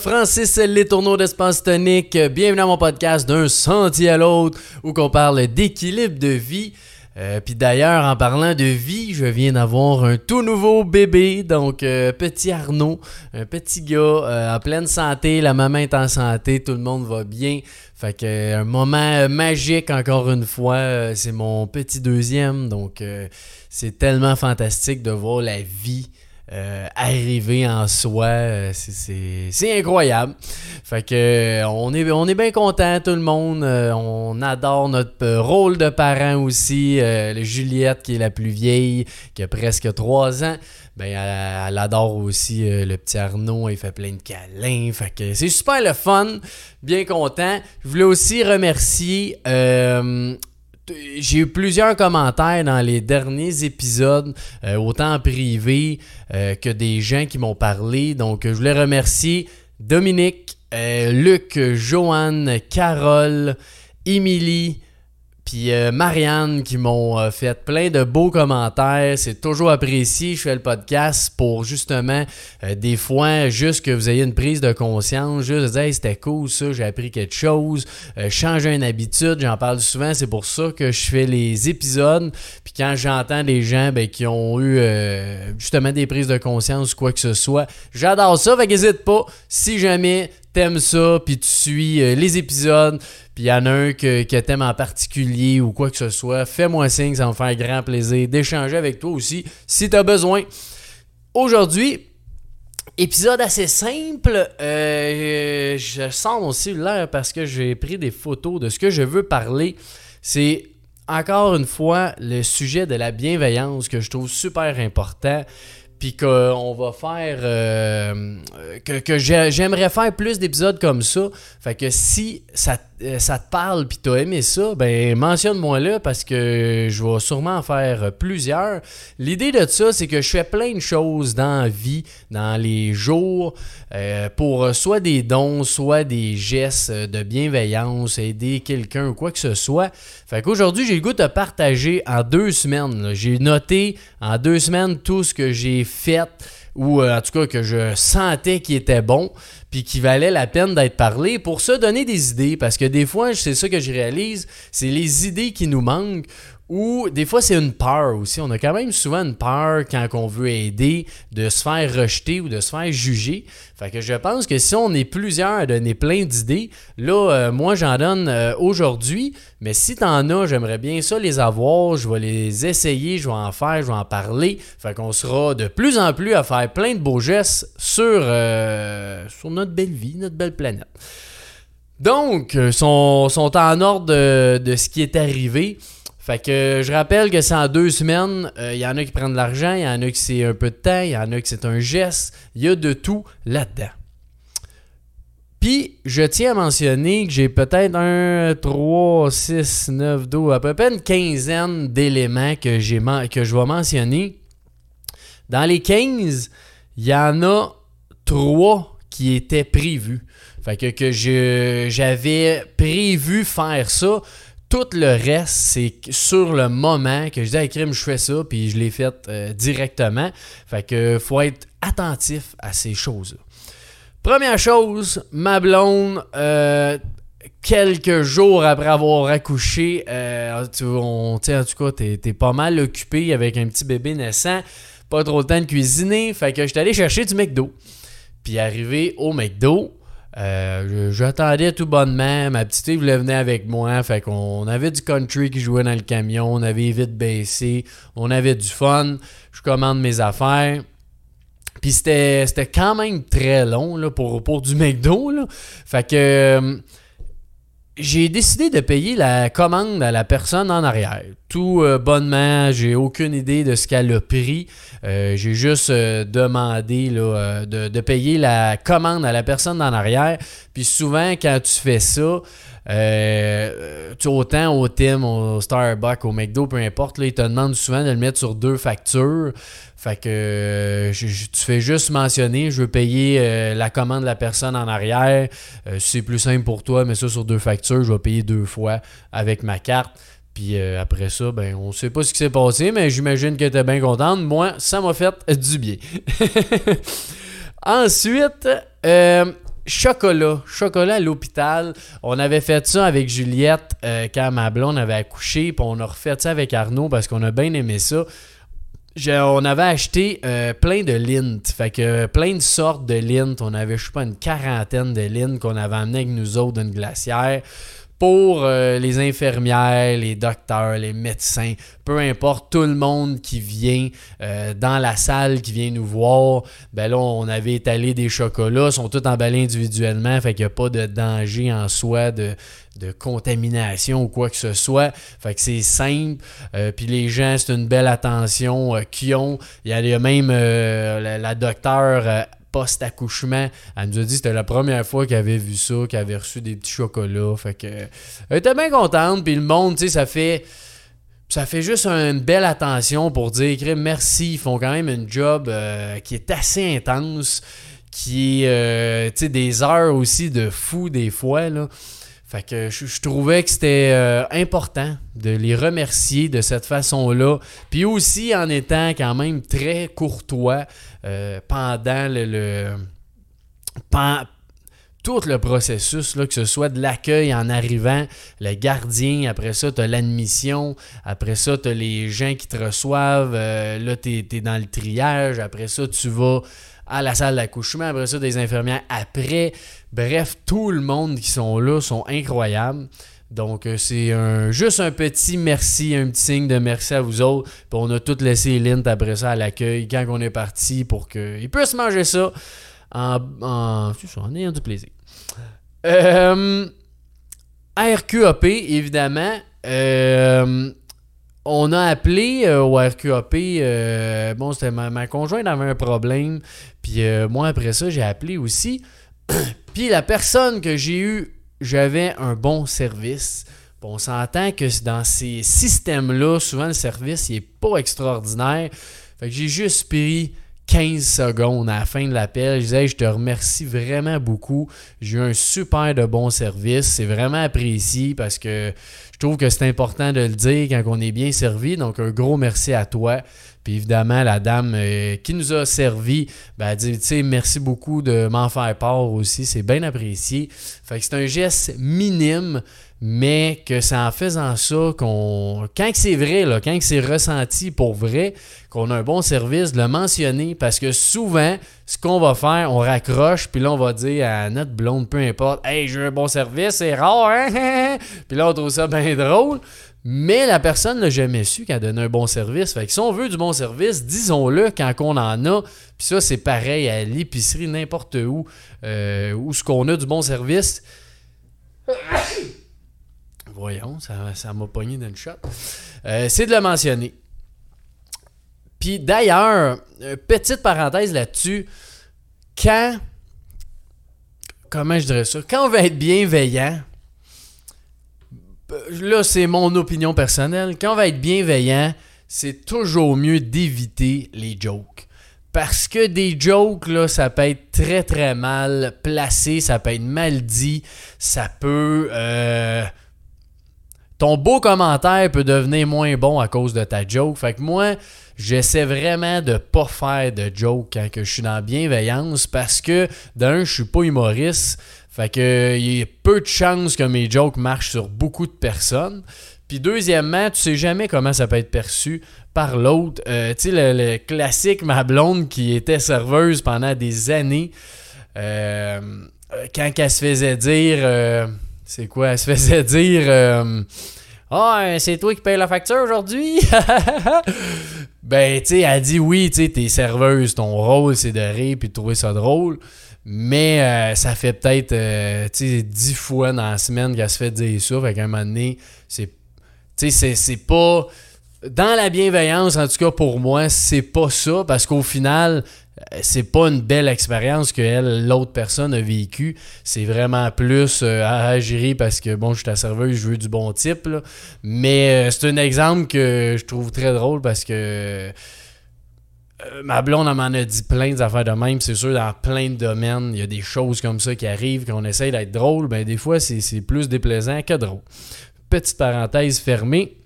[0.00, 2.16] Francis Letourneau d'Espace Tonique.
[2.16, 6.72] Bienvenue à mon podcast d'un sentier à l'autre où qu'on parle d'équilibre de vie.
[7.18, 11.82] Euh, Puis d'ailleurs, en parlant de vie, je viens d'avoir un tout nouveau bébé, donc
[11.82, 12.98] euh, petit Arnaud,
[13.34, 17.06] un petit gars euh, en pleine santé, la maman est en santé, tout le monde
[17.06, 17.60] va bien.
[17.94, 23.04] Fait que un moment magique encore une fois, c'est mon petit deuxième, donc
[23.68, 26.08] c'est tellement fantastique de voir la vie
[26.52, 30.34] euh, arriver en soi, euh, c'est- incroyable.
[30.82, 33.62] Fait que euh, on est, bien content tout le monde.
[33.62, 37.00] on adore notre rôle de parent aussi.
[37.42, 39.04] Juliette qui est la plus vieille,
[39.34, 40.56] qui a presque 3 ans.
[40.96, 44.90] Ben, elle, adore aussi le petit Arnaud, il fait plein de câlins.
[44.92, 46.40] Fait que c'est super le fun,
[46.82, 47.60] bien content.
[47.84, 49.38] Je voulais aussi remercier
[51.18, 55.98] j'ai eu plusieurs commentaires dans les derniers épisodes, euh, autant en privé
[56.34, 58.14] euh, que des gens qui m'ont parlé.
[58.14, 63.56] Donc, je voulais remercier Dominique, euh, Luc, Joanne, Carole,
[64.06, 64.80] Émilie,
[65.50, 69.18] puis euh, Marianne qui m'ont euh, fait plein de beaux commentaires.
[69.18, 70.36] C'est toujours apprécié.
[70.36, 72.24] Je fais le podcast pour justement,
[72.62, 76.48] euh, des fois, juste que vous ayez une prise de conscience, juste dire c'était cool
[76.48, 77.84] ça, j'ai appris quelque chose,
[78.28, 79.38] changer une habitude.
[79.40, 80.14] J'en parle souvent.
[80.14, 82.32] C'est pour ça que je fais les épisodes.
[82.62, 84.80] Puis quand j'entends des gens ben, qui ont eu
[85.58, 88.56] justement des prises de conscience ou quoi que ce soit, j'adore ça.
[88.56, 89.26] Fait qu'hésite pas.
[89.48, 93.00] Si jamais t'aimes ça, puis tu suis les épisodes,
[93.40, 96.44] il y en a un que, que t'aimes en particulier ou quoi que ce soit,
[96.44, 100.42] fais-moi signe, ça va me faire grand plaisir d'échanger avec toi aussi si t'as besoin.
[101.32, 102.06] Aujourd'hui,
[102.98, 104.48] épisode assez simple.
[104.60, 109.02] euh, je sors mon cellulaire parce que j'ai pris des photos de ce que je
[109.02, 109.76] veux parler.
[110.20, 110.66] C'est
[111.08, 115.44] encore une fois le sujet de la bienveillance que je trouve super important
[115.98, 118.36] puis qu'on va faire euh,
[118.84, 121.28] que, que j'ai- j'aimerais faire plus d'épisodes comme ça.
[121.60, 122.78] Fait que si ça,
[123.18, 127.56] ça te parle puis t'as aimé ça, ben mentionne-moi là parce que je vais sûrement
[127.56, 128.80] en faire plusieurs.
[129.18, 132.92] L'idée de ça, c'est que je fais plein de choses dans la vie, dans les
[132.92, 133.54] jours,
[133.94, 139.14] euh, pour euh, soit des dons, soit des gestes euh, de bienveillance, aider quelqu'un ou
[139.14, 139.90] quoi que ce soit.
[140.26, 143.12] Fait qu'aujourd'hui, j'ai le goût de partager en deux semaines.
[143.14, 146.28] J'ai noté en deux semaines tout ce que j'ai fait
[146.74, 149.32] ou euh, en tout cas que je sentais qui était bon
[149.70, 152.56] puis qui valait la peine d'être parlé pour se donner des idées.
[152.56, 156.26] Parce que des fois c'est ça que je réalise c'est les idées qui nous manquent
[156.70, 158.40] ou des fois c'est une peur aussi.
[158.40, 162.40] On a quand même souvent une peur quand on veut aider de se faire rejeter
[162.40, 163.44] ou de se faire juger.
[163.74, 167.52] Fait que je pense que si on est plusieurs à donner plein d'idées là euh,
[167.52, 169.34] moi j'en donne euh, aujourd'hui.
[169.60, 171.96] Mais si t'en as j'aimerais bien ça les avoir.
[171.96, 174.58] Je vais les essayer je vais en faire je vais en parler.
[174.78, 179.26] Fait qu'on sera de plus en plus à faire plein de beaux gestes sur, euh,
[179.28, 180.86] sur notre belle vie, notre belle planète.
[181.98, 185.76] Donc, sont, sont en ordre de, de ce qui est arrivé.
[186.30, 188.52] Fait que euh, je rappelle que c'est en deux semaines.
[188.56, 190.54] Il y en a qui prennent de l'argent, il y en a qui c'est un
[190.54, 192.36] peu de temps, il y en a qui c'est un geste.
[192.54, 193.90] Il y a de tout là-dedans.
[195.58, 200.72] Puis, je tiens à mentionner que j'ai peut-être un 3, 6, 9, 12, à peu
[200.72, 202.78] près une quinzaine d'éléments que,
[203.26, 204.38] que je vais mentionner.
[205.48, 206.48] Dans les 15,
[206.96, 207.74] il y en a
[208.24, 210.24] 3 qui étaient prévus.
[210.62, 211.10] Fait que,
[211.90, 214.22] j'avais prévu faire ça.
[214.70, 218.44] Tout le reste, c'est sur le moment que je dis à crime, je fais ça,
[218.48, 220.30] puis je l'ai fait euh, directement.
[220.64, 223.40] Fait que faut être attentif à ces choses-là.
[224.22, 226.98] Première chose, ma blonde, euh,
[227.62, 231.50] quelques jours après avoir accouché, euh, tu, on, en tout
[231.84, 234.62] cas, t'es, pas mal occupé avec un petit bébé naissant,
[235.08, 237.72] pas trop le temps de cuisiner, fait que j'étais allé chercher du McDo.
[238.44, 239.94] Puis arrivé au McDo,
[240.36, 245.50] euh, j'attendais tout bonnement, ma petite voulait venir avec moi, fait qu'on avait du country
[245.50, 247.84] qui jouait dans le camion, on avait vite baissé,
[248.14, 249.16] on avait du fun,
[249.50, 250.82] je commande mes affaires.
[251.80, 255.30] Puis c'était, c'était quand même très long là, pour, pour du McDo.
[255.30, 255.46] Là.
[255.48, 256.78] Fait que euh,
[258.00, 261.22] j'ai décidé de payer la commande à la personne en arrière.
[261.48, 264.66] Tout euh, bonnement, j'ai aucune idée de ce qu'elle a pris.
[265.04, 269.92] Euh, j'ai juste euh, demandé là, de, de payer la commande à la personne en
[269.92, 270.38] arrière.
[270.72, 272.40] Puis souvent, quand tu fais ça,
[272.88, 277.74] euh, tu autant au Tim, au Starbucks, au McDo, peu importe, là, ils te demandent
[277.74, 279.52] souvent de le mettre sur deux factures.
[279.96, 284.36] Fait que euh, tu fais juste mentionner, je veux payer euh, la commande de la
[284.36, 285.48] personne en arrière.
[285.98, 289.00] C'est plus simple pour toi, mais ça sur deux factures, je vais payer deux fois
[289.32, 290.18] avec ma carte.
[290.54, 293.76] Puis après ça, ben on sait pas ce qui s'est passé, mais j'imagine que tu
[293.76, 294.40] es bien contente.
[294.40, 295.96] Moi, ça m'a fait du bien.
[297.84, 298.68] Ensuite,
[299.06, 299.52] euh,
[299.90, 300.62] chocolat.
[300.66, 301.92] Chocolat à l'hôpital.
[302.22, 305.72] On avait fait ça avec Juliette euh, quand ma avait accouché.
[305.72, 308.24] Puis on a refait ça avec Arnaud parce qu'on a bien aimé ça.
[309.26, 311.60] on avait acheté euh, plein de lint.
[311.64, 313.56] Fait que plein de sortes de lint.
[313.60, 316.80] On avait, je sais pas, une quarantaine de lint qu'on avait amené avec nous autres
[316.80, 317.62] d'une glacière
[318.20, 321.72] pour euh, les infirmières, les docteurs, les médecins,
[322.04, 324.10] peu importe, tout le monde qui vient
[324.42, 328.90] euh, dans la salle, qui vient nous voir, ben là, on avait étalé des chocolats,
[328.90, 332.54] sont tous emballés individuellement, fait qu'il n'y a pas de danger en soi de,
[333.18, 335.14] contamination ou quoi que ce soit.
[335.14, 336.44] Fait que c'est simple.
[336.74, 339.58] Euh, puis les gens, c'est une belle attention qu'ils ont.
[339.86, 343.70] Il y a même la, la docteure post-accouchement.
[343.96, 346.36] Elle nous a dit que c'était la première fois qu'elle avait vu ça, qu'elle avait
[346.36, 347.56] reçu des petits chocolats.
[347.56, 349.44] Fait que elle était bien contente.
[349.44, 350.64] Puis le monde, ça fait.
[351.48, 354.52] Ça fait juste une belle attention pour dire merci.
[354.52, 357.60] Ils font quand même un job euh, qui est assez intense,
[358.12, 361.68] qui est euh, des heures aussi de fou des fois.
[361.68, 361.88] Là.
[362.50, 367.60] Fait que je, trouvais que c'était euh, important de les remercier de cette façon-là.
[367.90, 370.84] Puis aussi en étant quand même très courtois
[371.24, 372.96] euh, pendant le,
[375.22, 378.26] tout le processus, là, que ce soit de l'accueil en arrivant,
[378.60, 382.76] le gardien, après ça, tu as l'admission, après ça, tu as les gens qui te
[382.76, 386.62] reçoivent, euh, là, tu es, dans le triage, après ça, tu vas
[387.10, 389.72] à la salle d'accouchement, après ça, des infirmières après.
[390.12, 393.08] Bref, tout le monde qui sont là sont incroyables.
[393.50, 397.42] Donc, euh, c'est un, juste un petit merci, un petit signe de merci à vous
[397.42, 397.68] autres.
[397.92, 401.68] On a tout laissé Lint après ça à l'accueil quand on est parti pour qu'il
[401.68, 402.52] puisse manger ça
[403.12, 405.10] en, en, en ayant du plaisir.
[406.06, 406.86] Euh,
[407.98, 409.58] RQAP, évidemment.
[409.84, 410.92] Euh,
[411.64, 413.54] on a appelé euh, au RQAP.
[413.54, 416.60] Euh, bon, c'était ma, ma, conjointe avait un problème.
[417.02, 419.02] Puis euh, moi, après ça, j'ai appelé aussi.
[419.94, 423.64] puis la personne que j'ai eu, j'avais un bon service.
[424.02, 428.90] on s'entend que dans ces systèmes-là, souvent le service, n'est pas extraordinaire.
[429.38, 430.54] Fait que j'ai juste pris
[430.90, 432.80] 15 secondes à la fin de l'appel.
[432.80, 434.90] Je disais, je te remercie vraiment beaucoup.
[435.20, 437.06] J'ai eu un super de bon service.
[437.06, 438.92] C'est vraiment apprécié parce que
[439.32, 441.96] je trouve que c'est important de le dire quand on est bien servi.
[441.96, 443.40] Donc, un gros merci à toi.
[443.84, 447.78] Puis évidemment, la dame euh, qui nous a servi, ben, elle dit, tu sais, merci
[447.78, 449.66] beaucoup de m'en faire part aussi.
[449.66, 450.68] C'est bien apprécié.
[450.72, 452.82] Fait que c'est un geste minime,
[453.22, 455.86] mais que c'est en faisant ça qu'on.
[455.94, 458.54] Quand c'est vrai, là, quand c'est ressenti pour vrai,
[458.88, 461.76] qu'on a un bon service, de le mentionner, parce que souvent,
[462.06, 465.38] ce qu'on va faire, on raccroche, puis là, on va dire à notre blonde, peu
[465.38, 468.16] importe, Hey, j'ai un bon service, c'est rare, hein?
[468.48, 469.80] puis là, on trouve ça bien drôle.
[470.24, 472.92] Mais la personne n'a jamais su qu'elle donne un bon service.
[472.92, 475.82] Fait que si on veut du bon service, disons-le quand on en a.
[475.82, 478.66] Puis ça, c'est pareil à l'épicerie, n'importe où,
[479.02, 481.02] euh, où ce qu'on a du bon service.
[483.80, 485.52] Voyons, ça m'a pogné d'une shot.
[486.26, 487.32] Euh, c'est de le mentionner.
[488.98, 490.00] Puis d'ailleurs,
[490.46, 491.86] petite parenthèse là-dessus,
[492.76, 493.18] quand.
[494.90, 495.60] Comment je dirais ça?
[495.66, 497.00] Quand on va être bienveillant,
[499.12, 502.12] là c'est mon opinion personnelle, quand on va être bienveillant,
[502.48, 505.26] c'est toujours mieux d'éviter les jokes.
[505.72, 510.20] Parce que des jokes, là, ça peut être très très mal placé, ça peut être
[510.20, 511.02] mal dit,
[511.38, 512.28] ça peut.
[512.30, 513.06] Euh,
[514.40, 517.58] ton beau commentaire peut devenir moins bon à cause de ta joke.
[517.58, 518.16] Fait que moi,
[518.56, 523.28] j'essaie vraiment de pas faire de joke quand je suis dans la bienveillance parce que
[523.54, 524.98] d'un, je suis pas humoriste.
[525.30, 528.72] Fait que il y a peu de chances que mes jokes marchent sur beaucoup de
[528.72, 529.42] personnes.
[529.88, 532.40] Puis deuxièmement, tu sais jamais comment ça peut être perçu
[532.72, 533.42] par l'autre.
[533.46, 537.90] Euh, tu sais, le, classique ma blonde qui était serveuse pendant des années,
[538.56, 539.20] euh,
[539.94, 541.66] quand elle se faisait dire euh,
[542.10, 542.48] c'est quoi?
[542.48, 543.44] Elle se faisait dire
[544.68, 546.80] Ah, c'est toi qui paye la facture aujourd'hui?
[548.42, 551.96] ben, tu sais, elle dit oui, tu sais, t'es serveuse, ton rôle c'est de rire
[552.00, 552.98] puis de trouver ça drôle.
[553.44, 555.68] Mais euh, ça fait peut-être euh,
[556.02, 558.20] dix fois dans la semaine qu'elle se fait dire ça.
[558.20, 558.98] Fait qu'à un moment donné,
[559.28, 559.50] c'est.
[560.16, 561.28] C'est pas.
[561.88, 564.84] Dans la bienveillance, en tout cas pour moi, c'est pas ça.
[564.84, 565.84] Parce qu'au final,
[566.42, 569.76] c'est pas une belle expérience que l'autre personne a vécue.
[570.04, 573.56] C'est vraiment plus euh, à agir parce que bon, je suis ta serveuse, je veux
[573.56, 574.28] du bon type.
[574.82, 578.52] Mais euh, c'est un exemple que je trouve très drôle parce que
[580.04, 582.00] ma blonde m'en a dit plein d'affaires de même.
[582.00, 585.06] C'est sûr, dans plein de domaines, il y a des choses comme ça qui arrivent,
[585.06, 586.08] qu'on essaye d'être drôle.
[586.08, 588.20] Ben, des fois, c'est plus déplaisant que drôle.
[588.88, 590.39] Petite parenthèse fermée.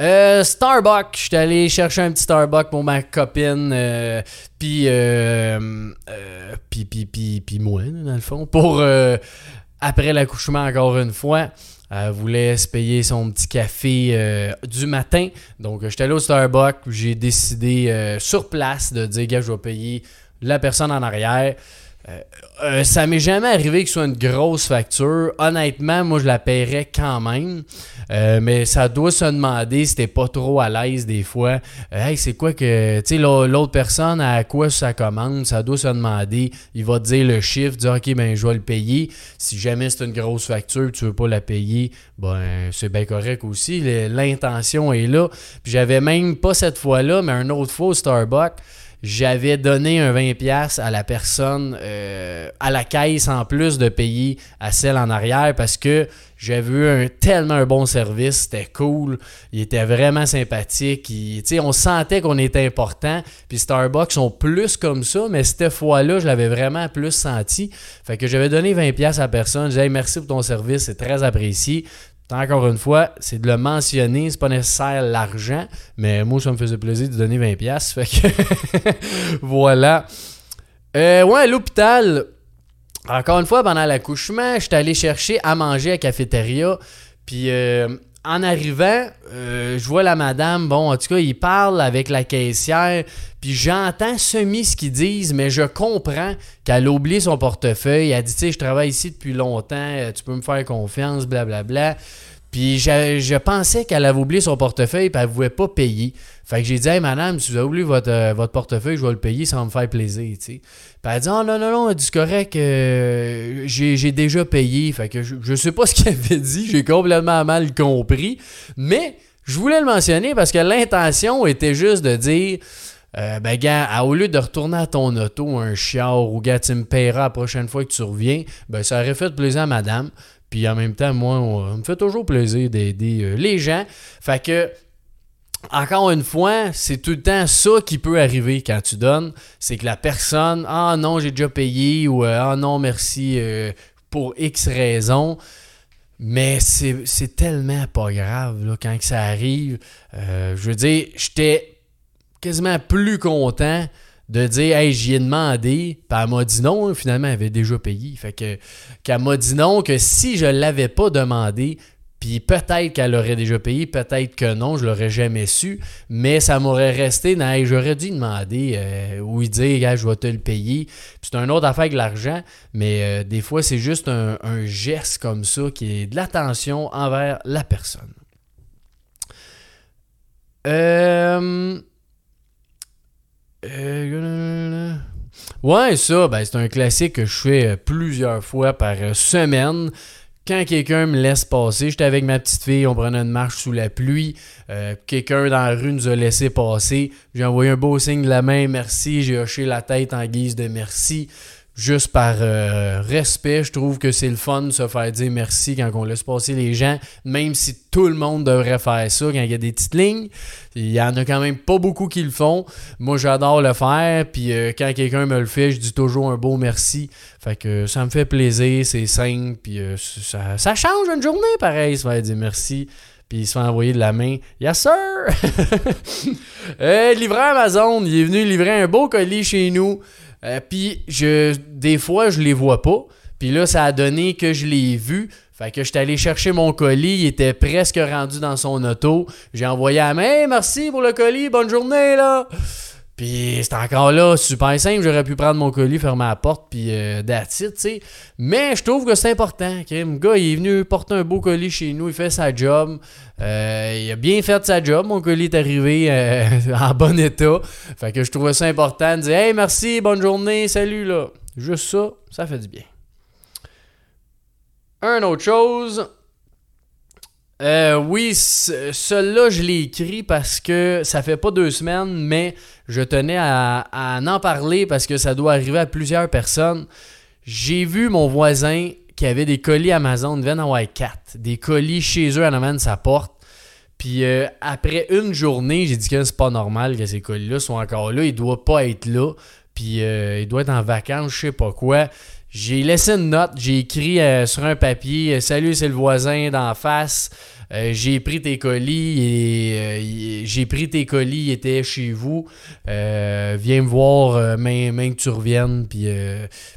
[0.00, 4.22] Euh, Starbucks, j'étais allé chercher un petit Starbucks pour ma copine, euh,
[4.58, 9.18] puis, euh, euh, puis, moi, dans le fond, pour euh,
[9.78, 11.50] après l'accouchement encore une fois.
[11.90, 15.28] Elle voulait se payer son petit café du matin.
[15.58, 16.82] Donc, j'étais allé au Starbucks.
[16.86, 20.02] J'ai décidé sur place de dire, gars, je vais payer
[20.40, 21.56] la personne en arrière.
[22.08, 22.18] Euh,
[22.64, 25.32] euh, ça m'est jamais arrivé que ce soit une grosse facture.
[25.38, 27.62] Honnêtement, moi, je la paierais quand même.
[28.10, 31.60] Euh, mais ça doit se demander si t'es pas trop à l'aise des fois.
[31.92, 33.00] Euh, hey, c'est quoi que.
[33.00, 36.50] Tu sais, l'au- l'autre personne, à quoi ça commande, ça doit se demander.
[36.74, 39.10] Il va te dire le chiffre, dire, OK, ben, je vais le payer.
[39.38, 43.44] Si jamais c'est une grosse facture, tu veux pas la payer, ben, c'est bien correct
[43.44, 43.82] aussi.
[44.08, 45.28] L'intention est là.
[45.62, 48.56] Puis j'avais même pas cette fois-là, mais un autre fois au Starbucks
[49.02, 54.38] j'avais donné un 20$ à la personne euh, à la caisse en plus de payer
[54.58, 56.06] à celle en arrière parce que
[56.40, 59.18] j'avais eu un, tellement un bon service, c'était cool,
[59.52, 61.12] il était vraiment sympathique,
[61.60, 66.26] on sentait qu'on était important, puis Starbucks sont plus comme ça, mais cette fois-là, je
[66.26, 67.70] l'avais vraiment plus senti.
[68.04, 70.94] Fait que j'avais donné 20$ à la personne, disais Hey, merci pour ton service, c'est
[70.94, 71.84] très apprécié.
[72.30, 76.56] Encore une fois, c'est de le mentionner, c'est pas nécessaire l'argent, mais moi, ça me
[76.56, 77.56] faisait plaisir de donner 20$.
[77.56, 78.88] pièces Fait que
[79.42, 80.06] voilà.
[80.96, 82.26] Euh, ouais, l'hôpital,
[83.08, 86.78] encore une fois, pendant l'accouchement, j'étais allé chercher à manger à la cafétéria.
[87.26, 87.88] Puis euh,
[88.24, 92.22] en arrivant, euh, je vois la madame, bon, en tout cas, il parle avec la
[92.22, 93.04] caissière.
[93.40, 96.34] Puis j'entends semi ce qu'ils disent, mais je comprends
[96.64, 98.10] qu'elle a oublié son portefeuille.
[98.10, 101.26] Elle dit, tu sais, je travaille ici depuis longtemps, euh, tu peux me faire confiance,
[101.26, 101.96] blablabla.
[102.50, 106.12] Puis je, je pensais qu'elle avait oublié son portefeuille et elle ne pouvait pas payer.
[106.44, 109.06] Fait que j'ai dit, hey madame, si vous avez oublié votre, euh, votre portefeuille, je
[109.06, 110.36] vais le payer, va me faire plaisir.
[110.44, 110.60] Puis
[111.04, 114.90] elle a dit, oh non, non, non, c'est correct, euh, j'ai déjà payé.
[114.90, 118.38] Fait que je, je sais pas ce qu'elle avait dit, j'ai complètement mal compris.
[118.76, 122.58] Mais je voulais le mentionner parce que l'intention était juste de dire.
[123.18, 126.72] Euh, ben, gars, au lieu de retourner à ton auto, un chiard, ou gars, tu
[126.76, 130.10] me paieras la prochaine fois que tu reviens, ben, ça aurait fait plaisir à madame.
[130.50, 133.86] Puis en même temps, moi, on, me fait toujours plaisir d'aider euh, les gens.
[134.20, 134.70] Fait que,
[135.70, 139.32] encore une fois, c'est tout le temps ça qui peut arriver quand tu donnes.
[139.60, 143.72] C'est que la personne, ah non, j'ai déjà payé, ou euh, ah non, merci euh,
[144.10, 145.38] pour X raison.
[146.18, 149.78] Mais c'est tellement pas grave là, quand que ça arrive.
[150.12, 151.78] Je veux dire, j'étais
[152.42, 153.86] quasiment plus content
[154.30, 155.98] de dire Hey, j'y ai demandé.
[156.08, 158.16] Puis elle m'a dit non, finalement, elle avait déjà payé.
[158.16, 158.56] Fait que
[159.02, 161.78] qu'elle m'a dit non, que si je l'avais pas demandé,
[162.20, 166.60] puis peut-être qu'elle aurait déjà payé, peut-être que non, je l'aurais jamais su, mais ça
[166.60, 170.86] m'aurait resté Hey, j'aurais dû demander euh, ou dire Gars, je vais te le payer.
[171.22, 175.18] C'est une autre affaire que l'argent, mais euh, des fois, c'est juste un, un geste
[175.18, 178.12] comme ça qui est de l'attention envers la personne.
[180.66, 181.80] Euh.
[183.64, 184.94] Euh,
[185.62, 189.90] Ouais, ça, ben, c'est un classique que je fais euh, plusieurs fois par euh, semaine.
[190.46, 193.72] Quand quelqu'un me laisse passer, j'étais avec ma petite fille, on prenait une marche sous
[193.72, 194.34] la pluie.
[194.70, 197.12] euh, quelqu'un dans la rue nous a laissé passer.
[197.34, 199.22] J'ai envoyé un beau signe de la main, merci.
[199.22, 201.28] J'ai hoché la tête en guise de merci.
[201.80, 205.76] Juste par euh, respect, je trouve que c'est le fun de se faire dire merci
[205.76, 209.40] quand on laisse passer les gens, même si tout le monde devrait faire ça quand
[209.40, 210.28] il y a des petites lignes.
[210.74, 212.66] Il y en a quand même pas beaucoup qui le font.
[212.98, 216.36] Moi, j'adore le faire, puis euh, quand quelqu'un me le fait, je dis toujours un
[216.36, 217.08] beau merci.
[217.42, 221.96] Fait que ça me fait plaisir, c'est simple, puis euh, ça, change une journée pareil,
[221.96, 222.88] se faire dire merci
[223.30, 224.38] puis il se fait envoyer de la main.
[224.60, 224.90] Yes, sir!
[226.80, 230.00] euh, livreur Amazon, il est venu livrer un beau colis chez nous.
[230.44, 233.04] Euh, puis je, des fois, je les vois pas.
[233.38, 235.30] Puis là, ça a donné que je l'ai vu.
[235.52, 237.20] Fait que j'étais allé chercher mon colis.
[237.20, 239.26] Il était presque rendu dans son auto.
[239.52, 240.46] J'ai envoyé à main.
[240.46, 241.48] Merci pour le colis.
[241.50, 242.48] Bonne journée, là!
[243.20, 245.02] Puis c'est encore là, super simple.
[245.02, 248.00] J'aurais pu prendre mon colis, fermer la porte, puis euh, tu sais.
[248.38, 249.82] Mais je trouve que c'est important.
[249.90, 252.98] Le gars, il est venu porter un beau colis chez nous, il fait sa job.
[253.38, 255.04] Euh, il a bien fait sa job.
[255.04, 256.48] Mon colis est arrivé euh,
[256.80, 257.60] en bon état.
[257.98, 261.26] Fait que je trouvais ça important de dire Hey, merci, bonne journée, salut, là.
[261.58, 262.84] Juste ça, ça fait du bien.
[265.02, 266.08] Un autre chose.
[267.60, 272.54] Euh, oui, ce- celui-là, je l'ai écrit parce que ça fait pas deux semaines, mais
[272.88, 276.86] je tenais à, à en parler parce que ça doit arriver à plusieurs personnes.
[277.44, 281.36] J'ai vu mon voisin qui avait des colis Amazon, en avoir quatre.
[281.36, 283.32] Des colis chez eux en avant de sa porte.
[283.98, 287.80] Puis euh, après une journée, j'ai dit que c'est pas normal que ces colis-là soient
[287.82, 288.24] encore là.
[288.24, 289.34] Il doit pas être là.
[289.74, 292.08] Puis euh, il doit être en vacances, je sais pas quoi.
[292.50, 296.74] J'ai laissé une note, j'ai écrit euh, sur un papier Salut, c'est le voisin d'en
[296.74, 297.30] face.
[297.70, 302.48] j'ai pris tes colis et j'ai pris tes colis, il était chez vous.
[302.86, 305.86] viens me voir, même, que tu reviennes.
[305.88, 306.06] Puis,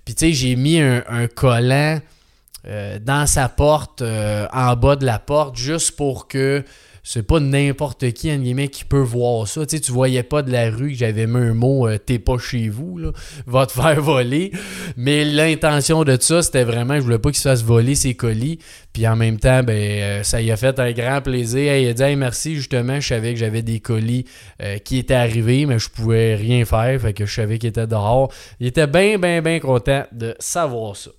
[0.05, 1.99] puis tu sais, j'ai mis un, un collant
[3.01, 6.63] dans sa porte, en bas de la porte, juste pour que
[7.03, 9.65] c'est pas n'importe qui, en guillemets, qui peut voir ça.
[9.65, 12.17] Tu sais, tu voyais pas de la rue que j'avais mis un mot euh, t'es
[12.17, 13.11] pas chez vous, là,
[13.45, 14.51] va te faire voler.
[14.95, 18.59] Mais l'intention de ça, c'était vraiment, je voulais pas qu'il se fasse voler ses colis.
[18.93, 21.75] Puis en même temps, ben, euh, ça y a fait un grand plaisir.
[21.75, 24.25] il a dit merci, justement, je savais que j'avais des colis
[24.61, 27.01] euh, qui étaient arrivés, mais je pouvais rien faire.
[27.01, 28.31] Fait que je savais qu'il était dehors.
[28.59, 31.11] Il était bien, bien, bien content de savoir ça.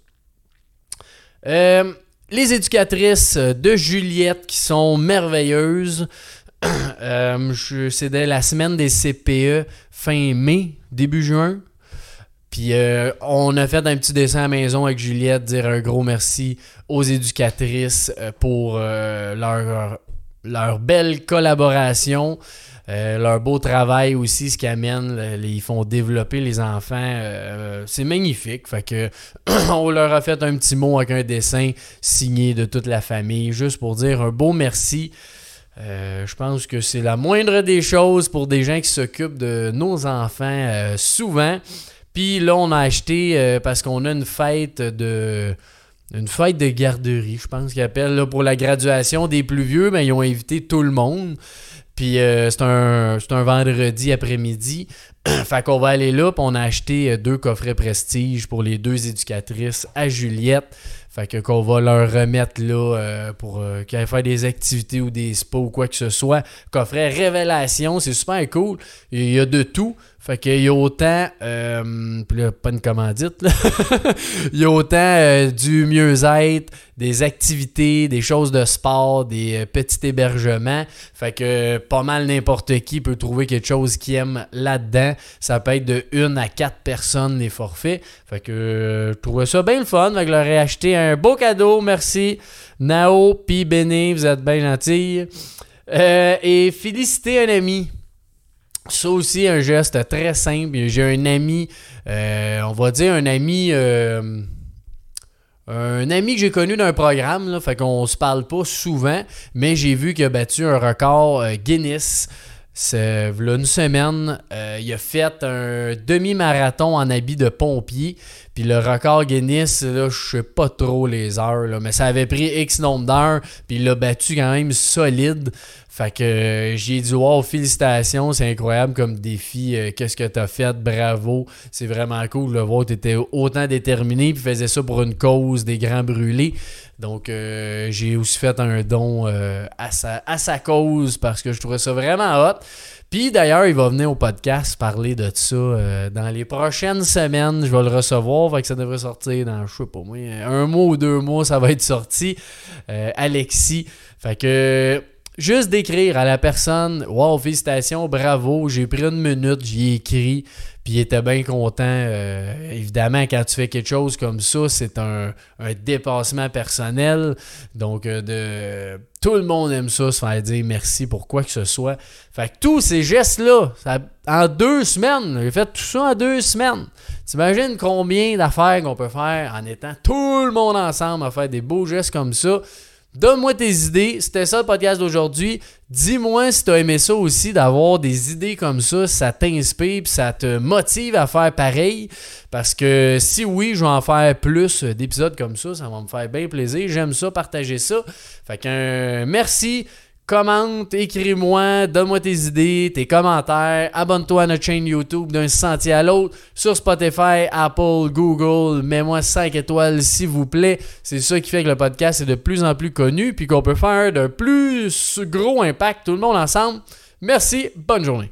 [1.47, 1.93] Euh,
[2.35, 6.09] les éducatrices de Juliette qui sont merveilleuses.
[7.03, 7.53] Euh,
[7.91, 11.61] C'était la semaine des CPE fin mai, début juin.
[12.49, 15.81] Puis euh, on a fait un petit dessin à la maison avec Juliette, dire un
[15.81, 16.57] gros merci
[16.89, 19.99] aux éducatrices euh, pour leur,
[20.43, 22.39] leur belle collaboration.
[22.89, 26.97] Euh, leur beau travail aussi, ce qui amène, ils font développer les enfants.
[27.01, 28.67] Euh, c'est magnifique.
[29.71, 31.71] On leur a fait un petit mot avec un dessin
[32.03, 35.13] signé de toute la famille, juste pour dire un beau merci.
[35.81, 39.71] Euh, je pense que c'est la moindre des choses pour des gens qui s'occupent de
[39.75, 41.59] nos enfants souvent.
[42.13, 45.57] Puis là, on a acheté parce qu'on a une fête de
[46.13, 50.01] une fête de garderie, je pense qu'ils appellent pour la graduation des plus vieux, ben,
[50.01, 51.37] ils ont invité tout le monde.
[51.95, 54.89] Puis euh, c'est un, vendredi après-midi.
[55.27, 58.79] fait qu'on va aller là, puis on a acheté euh, deux coffrets prestige pour les
[58.79, 60.77] deux éducatrices à Juliette.
[61.09, 65.35] Fait que qu'on va leur remettre là euh, pour qu'elles faire des activités ou des
[65.35, 66.43] spas ou quoi que ce soit.
[66.73, 68.79] Coffret révélation, c'est super cool.
[69.13, 69.97] Il y a de tout.
[70.25, 73.51] Fait qu'il y a autant, euh, là, pas une commandite, là.
[74.55, 79.67] il y a autant euh, du mieux-être, des activités, des choses de sport, des euh,
[79.67, 80.87] petits hébergements.
[81.13, 85.15] Fait que pas mal n'importe qui peut trouver quelque chose qu'il aime là-dedans.
[85.41, 88.03] Ça peut être de une à quatre personnes les forfaits.
[88.25, 90.11] Fait que je trouvais ça bien le fun.
[90.15, 91.83] Fait que je leur ai acheté un beau cadeau.
[91.83, 92.39] Merci.
[92.81, 95.27] Nao, puis Béné, vous êtes bien gentils.
[95.93, 97.91] et féliciter un ami.
[98.91, 100.77] Ça aussi, un geste très simple.
[100.89, 101.69] J'ai un ami,
[102.07, 104.43] euh, on va dire un ami, euh,
[105.67, 109.75] un ami que j'ai connu d'un programme, là, fait qu'on se parle pas souvent, mais
[109.75, 112.29] j'ai vu qu'il a battu un record euh, Guinness.
[112.75, 114.41] C'est une semaine,
[114.81, 118.17] il a fait un demi-marathon en habit de pompier.
[118.55, 122.27] Puis le record Guinness, là, je sais pas trop les heures, là, mais ça avait
[122.27, 123.41] pris X nombre d'heures.
[123.67, 125.51] Puis il l'a battu quand même solide.
[125.89, 129.77] Fait que euh, j'ai dit wow, félicitations, c'est incroyable comme défi.
[129.77, 130.73] Euh, qu'est-ce que t'as fait?
[130.73, 131.47] Bravo.
[131.71, 132.85] C'est vraiment cool de voir.
[132.85, 136.55] T'étais autant déterminé puis faisais ça pour une cause des grands brûlés.
[136.99, 141.61] Donc euh, j'ai aussi fait un don à, sa, à sa cause parce que je
[141.61, 142.59] trouvais ça vraiment hot.
[143.15, 147.65] Puis d'ailleurs, il va venir au podcast parler de ça dans les prochaines semaines.
[147.65, 150.67] Je vais le recevoir, fait que ça devrait sortir dans, je sais pas moi, un
[150.67, 152.37] mois ou deux mois, ça va être sorti.
[152.89, 153.87] Alexis.
[154.19, 155.01] Fait que
[155.37, 160.45] Juste d'écrire à la personne Wow, félicitations, bravo, j'ai pris une minute, j'y ai écrit,
[160.85, 161.83] puis il était bien content.
[161.85, 165.35] Euh, évidemment, quand tu fais quelque chose comme ça, c'est un,
[165.85, 167.35] dépassement personnel.
[167.75, 171.51] Donc, euh, de tout le monde aime ça, se faire dire merci pour quoi que
[171.51, 171.97] ce soit.
[172.31, 173.73] Fait que tous ces gestes-là,
[174.29, 176.87] en deux semaines, j'ai fait tout ça en deux semaines.
[177.27, 181.61] T'imagines combien d'affaires qu'on peut faire en étant tout le monde ensemble à faire des
[181.61, 182.61] beaux gestes comme ça.
[183.15, 184.21] Donne-moi tes idées.
[184.21, 185.61] C'était ça le podcast d'aujourd'hui.
[185.89, 190.07] Dis-moi si tu as aimé ça aussi, d'avoir des idées comme ça, ça t'inspire et
[190.07, 192.09] ça te motive à faire pareil.
[192.51, 196.09] Parce que si oui, je vais en faire plus d'épisodes comme ça, ça va me
[196.09, 196.89] faire bien plaisir.
[196.89, 198.03] J'aime ça, partager ça.
[198.45, 199.87] Fait qu'un merci.
[200.27, 206.03] Commente, écris-moi, donne-moi tes idées, tes commentaires, abonne-toi à notre chaîne YouTube d'un sentier à
[206.03, 210.79] l'autre, sur Spotify, Apple, Google, mets-moi 5 étoiles s'il vous plaît.
[211.03, 213.61] C'est ça qui fait que le podcast est de plus en plus connu, puis qu'on
[213.61, 216.81] peut faire de plus gros impact tout le monde ensemble.
[217.21, 218.31] Merci, bonne journée.